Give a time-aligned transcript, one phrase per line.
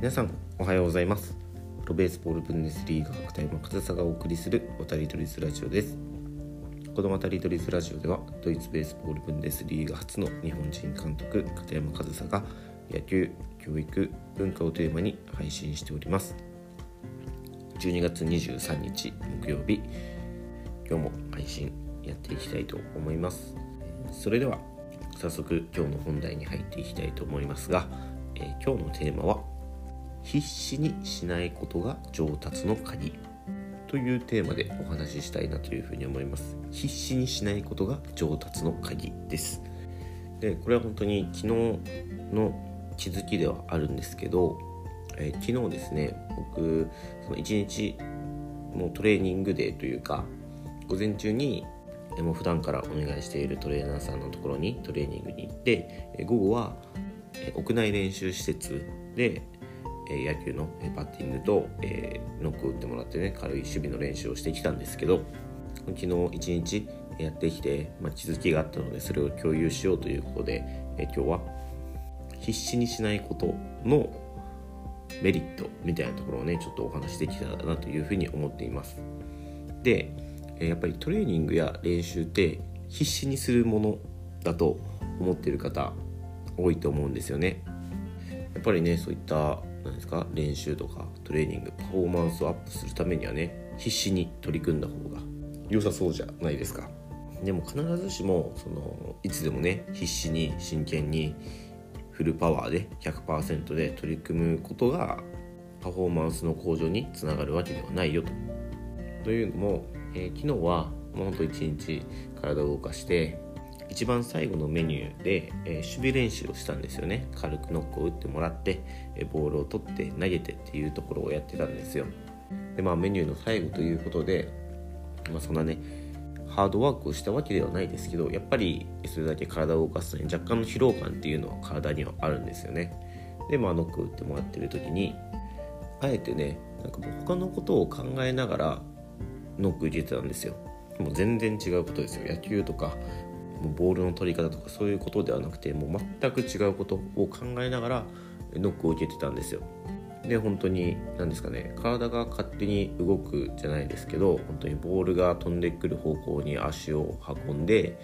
[0.00, 1.36] 皆さんおはようございます。
[1.82, 5.98] プロベースボールブンデスリーガ片山和沙がお送りする渡り鳥ズラジオです。
[6.94, 12.44] この渡り鳥ズラジオではドイツベースボールブンデスリーガ初の日本人監督片山和沙が
[12.88, 16.36] 野球教育文化をテーマに配信しております。
[17.80, 19.12] 12月23日
[19.42, 19.80] 木曜日
[20.88, 21.72] 今日も配信
[22.04, 23.56] やっていきたいと思います。
[24.12, 24.58] それでは
[25.16, 27.88] 早速今日の本題に入っていきたいと思いますが、
[28.36, 29.57] えー、今日のテーマは
[30.22, 33.14] 必死にしないことが上達の鍵
[33.86, 36.56] というテーマでお話ししたいなというふうに思います。
[36.70, 39.62] 必死にしないことが上達の鍵です。
[40.40, 41.54] でこれは本当に昨日
[42.32, 42.52] の
[42.96, 44.58] 気づきではあるんですけど、
[45.16, 46.16] えー、昨日ですね
[46.54, 46.88] 僕
[47.24, 47.96] その1日
[48.76, 50.24] のトレーニングデーというか
[50.86, 51.66] 午前中に
[52.18, 56.76] もう普段からお願いしているトレーナーさんのところにトレーニングに行って午後は
[57.54, 59.42] 屋内練習施設で
[60.10, 65.20] 野球のバッティングと、えノック打ってもらってね軽い守備の練習をしてきたんですけど
[65.96, 70.64] 昨日一日やってきて、まあ、気づきがあったのでそれを共有しようということで、
[70.96, 71.40] え今日は
[72.40, 74.08] 必死にしないことの
[75.22, 78.96] メリットみたいなところをねちょっとお話しできたらなというふうに思っています。
[79.82, 80.10] で
[80.60, 83.98] やっぱりトレーニングや練習って必死にするもの
[84.42, 84.78] だと
[85.20, 85.92] 思っている方
[86.56, 87.62] 多いと思うんですよね。
[88.54, 90.26] やっぱりねそういった何ですか？
[90.34, 95.20] 練習とかトレーニングパフォーマンスをアップするためにはね必死に取り組んだ方が。
[95.68, 96.88] 良さそうじゃないですか。
[97.42, 101.34] でも必ずしもそのいつでもね必死に真剣に
[102.10, 105.20] フルパワーで100%で取り組むことが
[105.80, 108.32] パフォーマンスの向上につながるわけではないよと。
[109.24, 112.02] というのも、えー、昨日はもうほんと一日
[112.40, 113.38] 体を動かして
[113.98, 117.26] 一番最後のメニューで、えー、守備練習をしたんですよね。
[117.34, 118.80] 軽くノックを打ってもらって、
[119.16, 122.06] えー、ボールを取って投げてっていうところをやってたんですよ。
[122.76, 124.52] でまあメニューの最後ということで、
[125.32, 125.78] まあ、そんなね
[126.46, 132.94] ハードワークをしたわけではないですけどやっぱりそれだけ体を動かすのに若干の疲労感っていうのは体にはあるんですよね。
[133.50, 135.16] でまあノック打ってもらってる時に
[136.00, 138.82] あえてねなんか他のことを考えながら
[139.58, 140.54] ノック入れてたんですよ。
[141.00, 142.32] もう全然違うことですよ。
[142.32, 142.96] 野球とか
[143.62, 148.04] もうボールの取り方とかそういうことではなくてもう全く違うことを考えながら
[148.54, 149.60] ノックを受けてたんですよ。
[150.26, 157.18] で本当に何ですかね体が勝手に動くじゃないですけど本当にボールが飛んでくる方向に足を
[157.48, 157.98] 運んで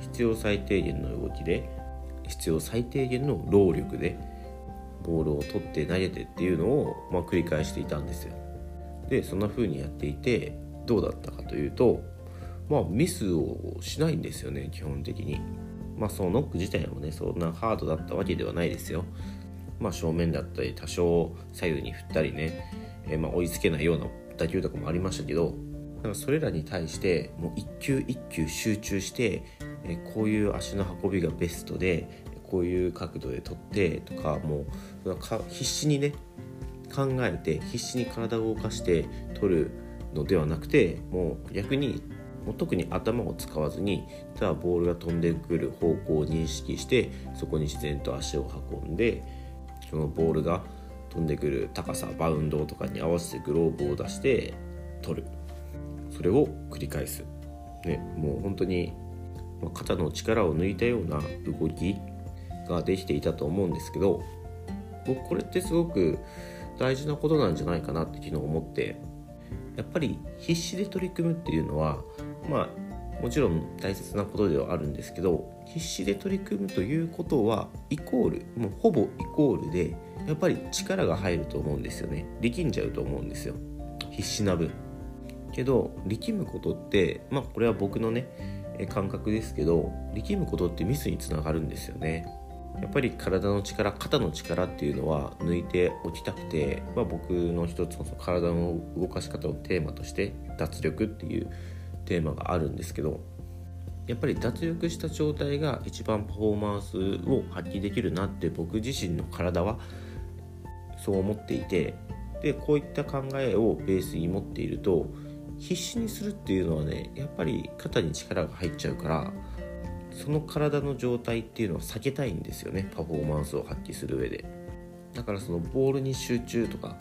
[0.00, 1.70] 必要最低限の動きで
[2.26, 4.18] 必要最低限の労力で
[5.02, 8.34] ボールを取って投げてっていうのを、まあ、繰り返していたんですよ。
[9.08, 12.02] でそんな風にやっていてどうだったかというと
[12.68, 15.40] まあミスをしないんですよね基本的に。
[15.96, 19.04] まあそのノック自体もねそんなハードだったわけではないですよ。
[19.80, 22.70] まあ正面だったり多少左右に振ったりね、
[23.08, 24.06] えー、まあ追いつけないような
[24.36, 25.54] 打球とかもありましたけど
[26.02, 29.42] なんかそれらに対してもう一球一球集中して、
[29.84, 34.66] えー、こういう足の運びがベストでこういう角度で取ってとかも
[35.04, 35.16] う
[35.48, 36.12] 必死にね
[36.94, 39.70] 考えて必死に体を動かして取る
[40.14, 42.02] のではなくてもう逆に
[42.46, 49.22] もう特に頭を使わずにただボールが飛んでくる方向を認識してそこに自然と足を運んで
[49.90, 50.62] そのボールが
[51.10, 54.54] 飛んでくる高さバウンドとかに合わせてグローブを出して
[55.02, 55.28] 取る。
[56.16, 57.24] それを繰り返す、
[57.84, 58.92] ね、もう本当に
[59.74, 61.96] 肩の力を抜いたような動き
[62.68, 64.22] ができていたと思うんですけど
[65.06, 66.18] 僕これってすごく
[66.78, 68.96] 大事なことなんじゃないかなって昨日思って
[69.76, 71.98] やっぱり必死で取り組むっていうのは
[72.48, 79.96] まあもちろん大切なことではあるんですけど必死で取り組むということはイコールもうほぼイコールで
[80.26, 82.26] やっぱり力が入ると思うんですよね。
[82.40, 83.54] 力んじゃうと思うんですよ。
[84.10, 84.70] 必死な分。
[85.52, 88.26] けど力むことってまあこれは僕のね
[88.90, 92.26] 感覚ですけど力むことってミスにつながるんですよね。
[92.80, 101.50] やっぱり体の力肩の力っていうのは抜いておきたくて、まあ、僕の一つの体の動かし方のテーマとして脱力っていう
[102.06, 103.20] テーマがあるんですけど
[104.06, 106.96] やっぱり脱力した状態が一番パフォーマンス
[107.28, 109.78] を発揮できるなって僕自身の体は
[111.04, 111.94] そう思っていて
[112.40, 115.06] でこういった考えをベースに持っていると
[115.58, 119.32] 必死にするっていうのはねやっぱり肩に力が入っちゃうから
[120.12, 124.44] その体の状態っていうのは避けたいんですよねパフォーマンスを発揮する上で。
[125.16, 126.96] だからそのボールに集中とか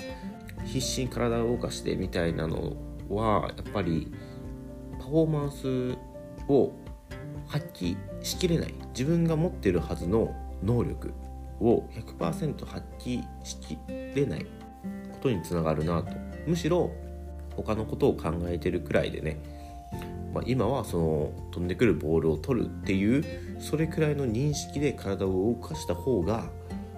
[0.64, 2.74] 必死に体を動かしてみたいなの
[3.10, 4.12] はやっぱり
[5.06, 5.98] パフォーマンス
[6.48, 6.72] を
[7.48, 11.14] 発揮しきれない自分が持ってるはずの能力
[11.62, 11.84] を
[12.20, 14.46] 100%発揮しきれない
[15.12, 16.12] ことにつながるなと。
[16.48, 16.92] むしろ
[17.56, 19.38] 他のことを考えてるくらいでね、
[20.34, 23.24] まあ、今はその飛んでくるボールを取るっていう
[23.60, 26.46] それくらいの認識で体を動かした方が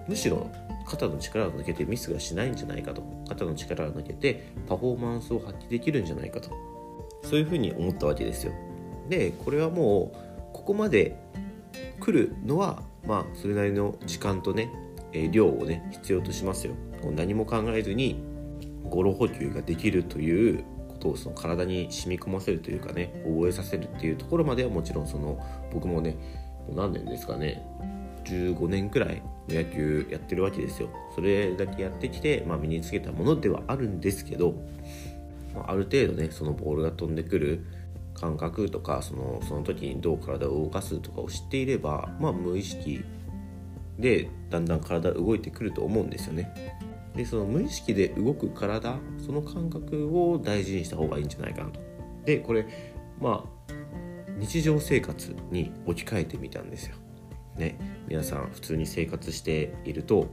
[0.08, 0.50] むしろ
[0.86, 3.02] 肩の力を抜けてミスがしないんじゃないかと。
[3.28, 6.77] 肩の力を抜けてパフォーマンスを発揮できるんじゃないかと。
[7.22, 8.52] そういうふうに思ったわけですよ。
[9.08, 10.16] でこれはもう
[10.52, 11.16] ここまで
[12.00, 14.70] 来るのはまあそれなりの時間とね、
[15.12, 16.74] え量をね必要としますよ。
[17.14, 18.20] 何も考えずに
[18.84, 25.38] 語呂補給ができるということをその体に染み込ませるというかね覚えさせるっていうところまではもちろんその
[25.72, 26.16] 僕もね
[26.74, 27.64] 何年ですかね
[28.24, 30.90] 15年くらい野球やってるわけですよ。
[31.14, 34.54] それだけやってきて、まあ、身につけたものではあるんですけど、
[35.58, 37.64] まあ、ある程度ねそのボールが飛んでくる
[38.14, 43.04] 感覚とかそのその時にどう体を動かすとかを知っていれば、まあ、無意識
[43.98, 46.74] でだんだん体動いてくると思うんですよね。
[47.16, 51.80] でその無意識で動く体その感覚を大事にした方がいいんじゃないかなと。
[52.24, 52.66] でこれ
[53.20, 53.72] まあ
[54.38, 56.96] 日常生活に置き換えてみたんですよ。
[57.56, 57.76] ね
[58.08, 60.28] 皆さん普通に生活していると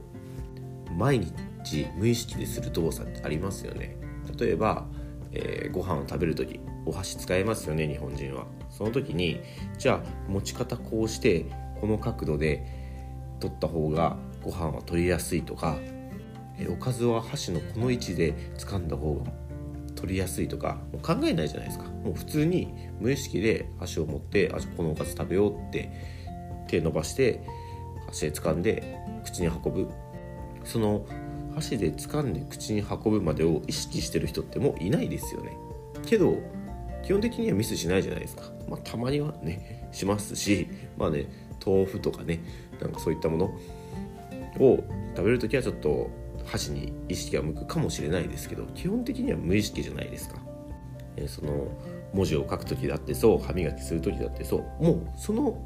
[0.96, 3.96] 毎日無意識でする動作ってありますよね。
[4.38, 4.86] 例えば、
[5.36, 8.46] えー、ご飯を食べる時お箸使えますよね日本人は。
[8.70, 9.40] その時に
[9.78, 11.46] じゃあ持ち方こうして
[11.80, 12.66] この角度で
[13.40, 15.76] 取った方がご飯は取りやすいとか
[16.58, 19.32] えおかずは箸のこの位置で掴んだ方が
[19.94, 25.90] 取りやすいとかもう考えないじゃないですかもう普通に無意識で箸を持ってあこのおかず食べようって
[26.68, 27.42] 手伸ばして
[28.06, 29.88] 箸で掴んで口に運ぶ
[30.64, 31.06] その
[31.56, 35.56] 箸で掴んで口に運ぶまでを意識してる人ってもういないですよね。
[36.04, 36.38] けど
[37.02, 40.68] 基本的にはミスしないじゃないですか、まあ、たまにはねしますし
[40.98, 41.26] まあね
[41.64, 42.40] 豆腐とかね
[42.78, 43.44] なんかそういったもの
[44.58, 44.84] を
[45.16, 46.10] 食べる時はちょっと
[46.44, 50.36] 箸に意識が向くかもしれないですけど基本的には無意識じゃないですか、
[51.16, 51.68] えその
[52.12, 55.58] 文字を書く時だってそう歯磨きする時だってそうもうその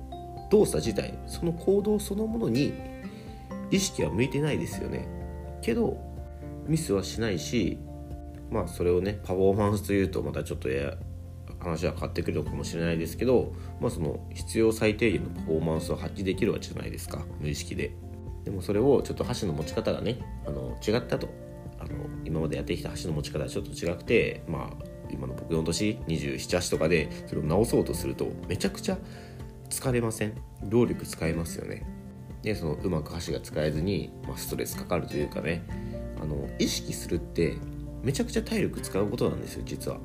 [0.51, 2.75] 動作自体その行動そのものに
[3.71, 5.20] 意識は向いてないですよね。
[5.63, 5.99] けど
[6.67, 7.79] ミスはしないし
[8.51, 10.95] まあそれをねパフォーマンスというとまたちょっとや
[11.59, 17.95] 話は変わってくるのかもしれないですけど、まあ、その必要最低限のパフォーマンスを発揮できるわけじゃないですか無意識で。
[18.45, 21.29] でもそれをちょっと箸の持ち方がねあの違ったと。
[21.79, 21.91] あの
[22.27, 28.99] 今までやってきた箸の持ち方はちょっと違くてまあ今の僕の年278とかでそれを直そうとするとめちゃくちゃ
[29.71, 30.35] 疲れません？
[30.69, 32.00] 労力使えますよね。
[32.43, 35.63] でそのうまく箸が使えずに、まあ、ストレスかかるというかね
[36.21, 37.57] あの意識するって
[38.03, 39.99] めちゃくちゃ体力使うことなんですよ実は。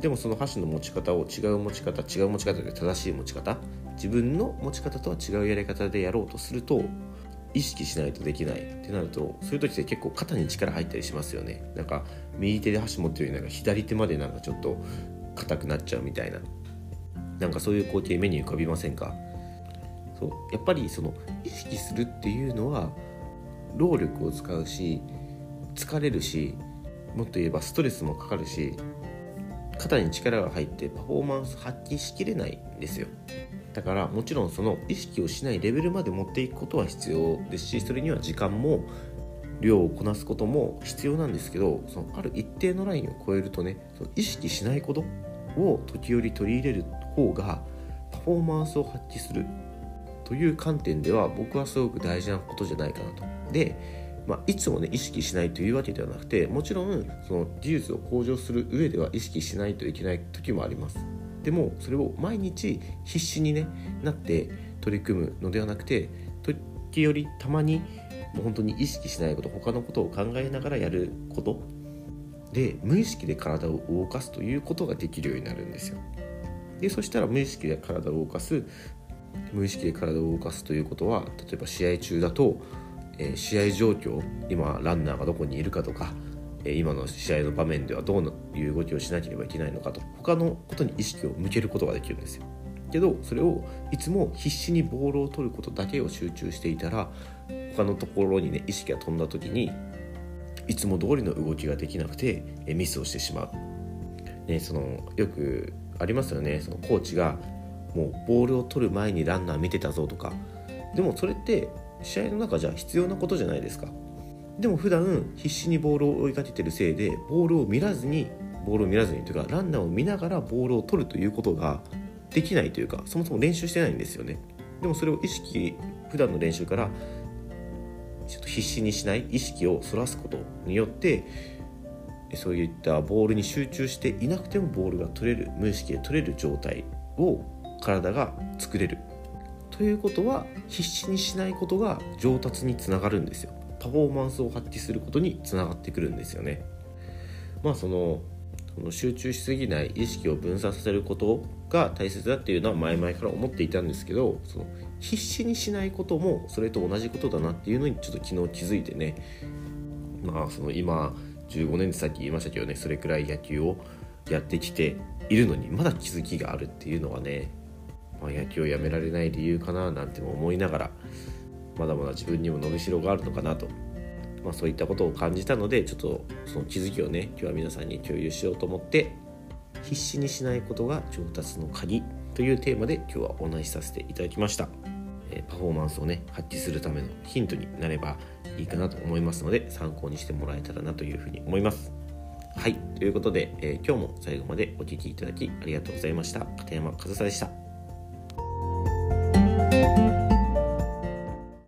[0.00, 3.56] でもその箸の持ち方を違う持ち方違う持ち方で正しい持ち方
[3.94, 6.82] 自分の持ち方とは違うやり方でやろうとすると
[7.54, 11.72] 意識しないとできないってなるとそういう時って結構肩に力入ったりしますよね。
[11.74, 12.04] なんか
[12.38, 14.76] 右手で箸持ってるよりなんか左手までなんかちょっと
[15.34, 16.40] 硬くなっちゃうみたいな。
[17.38, 19.14] なんかそういう光景目に浮かびませんか？
[20.18, 20.30] そう。
[20.52, 21.12] やっぱりその
[21.44, 22.90] 意識するっていうのは
[23.76, 25.02] 労力を使うし
[25.74, 26.54] 疲れるし
[27.14, 28.74] もっと言えばストレスもかかるし
[29.78, 33.08] 肩に力が入ってパフォーマンス発揮しきれないんですよ。
[33.74, 38.82] だからもちろんその意識をしないレベルまで持っていくことは必要ですしそれには時間も
[39.60, 45.04] 量をこなすことも必要なんですけどそのある一定のラインを超えるとねその意識しないこと
[45.58, 47.62] を時折取り入れる方が
[48.12, 49.44] パフォーマンスを発揮する。
[50.26, 53.24] という観点では僕はすごく大事なことじゃないかなと。
[53.52, 53.76] で、
[54.26, 60.98] まあ、いつもね意識しないというわけではなくてもちろんその技術を向上する上では意識しないといけない時もあります。
[61.44, 63.68] でもそれを毎日必死に、ね、
[64.02, 66.10] なって取り組むのではなくて
[66.42, 67.78] 時折たまに
[68.34, 71.62] もう本当に意識しないこと他のことを考えながらやること
[72.52, 75.98] で無意識で体を動かすということができるようになるんですよ。
[76.80, 78.64] でそしたら無意識で体を動かす
[79.52, 82.60] 無意識で体を動かすということは例えば試合中だと、
[83.18, 86.12] えー、試合状況今ランナーがどこにいるかとか
[86.66, 92.44] え今の試合の場面ではどういう動きをしなければいけないのかと他のことに意識を向けることができるんですよ。
[92.90, 97.10] けどそれをいつも必死にボールを取ることだけを集中していたら
[97.76, 99.70] 他のところにね意識が飛んだ時に
[100.68, 103.50] いつも通りの動きができなくてミスをしてしま
[104.46, 106.60] う、ね、そのよくありますよね。
[106.60, 107.38] そのコーチが
[107.96, 110.32] もうボールを取る前にランナー見てたぞとか。
[110.94, 111.68] でもそれって
[112.02, 113.88] 試合の中じゃ必要なことじゃないですか。
[114.58, 118.28] でも普段必死にボールを追いかけてるせいでボールを見らずに
[118.66, 121.82] ボールを見らずにというかランナーを見ながらボールを取るということが
[122.30, 124.38] できないというかそもそも練習してないんですよね。
[124.80, 125.74] でもそれを意識
[126.10, 126.90] 普段の練習から
[128.26, 131.24] ちょっと必死にしない意識をそらすことによって
[132.34, 136.84] そういったボールに集中していなくてもボールが取れる無意識で取れる状態
[137.18, 137.40] を
[137.86, 138.98] 体が作れる。
[139.70, 143.52] ということは必死にしないことが上達につながるんですよ。
[143.78, 146.64] パフォーマンスを発揮することにつながってくるんですよね。
[147.62, 148.22] まあその
[148.74, 154.66] その集中しすぎない意識を分散させることが大切だっていうのは前々から思っていたんですけどその
[155.00, 159.14] 必死にしないこともそれと同じことだなっていうのにちょっと昨日気づいてね。
[160.24, 161.14] まあその今
[161.50, 163.76] 15年ってさっき言いましたけどねそれくらい野球を
[164.28, 164.96] やってきて
[165.28, 167.50] いるのにまだ気づきがあるっていうのはね、
[168.20, 170.90] まあ、野球をやめられない理由かななんて思いながら
[171.78, 173.66] まだまだ自分にも伸びしろがあるのかなと、
[174.42, 179.12] まあ、そういったことを感じたのでちょっとその気づきをね今日は皆さんに共有しようと思って
[179.82, 182.02] 必死にしないことが上達の鍵
[182.34, 184.68] というテーマで今日はお話しさせていただきました。
[185.30, 188.16] えパフォーマンスをね発揮するためのヒントになれば
[188.58, 191.92] いいかなと思いますので参考にしてもらえたらなというふうに思います。
[192.56, 196.40] はいということで、えー、今日も最後までお聴きいただきありがとうございました。
[196.40, 197.65] 片山和沙でした。
[199.76, 200.25] Música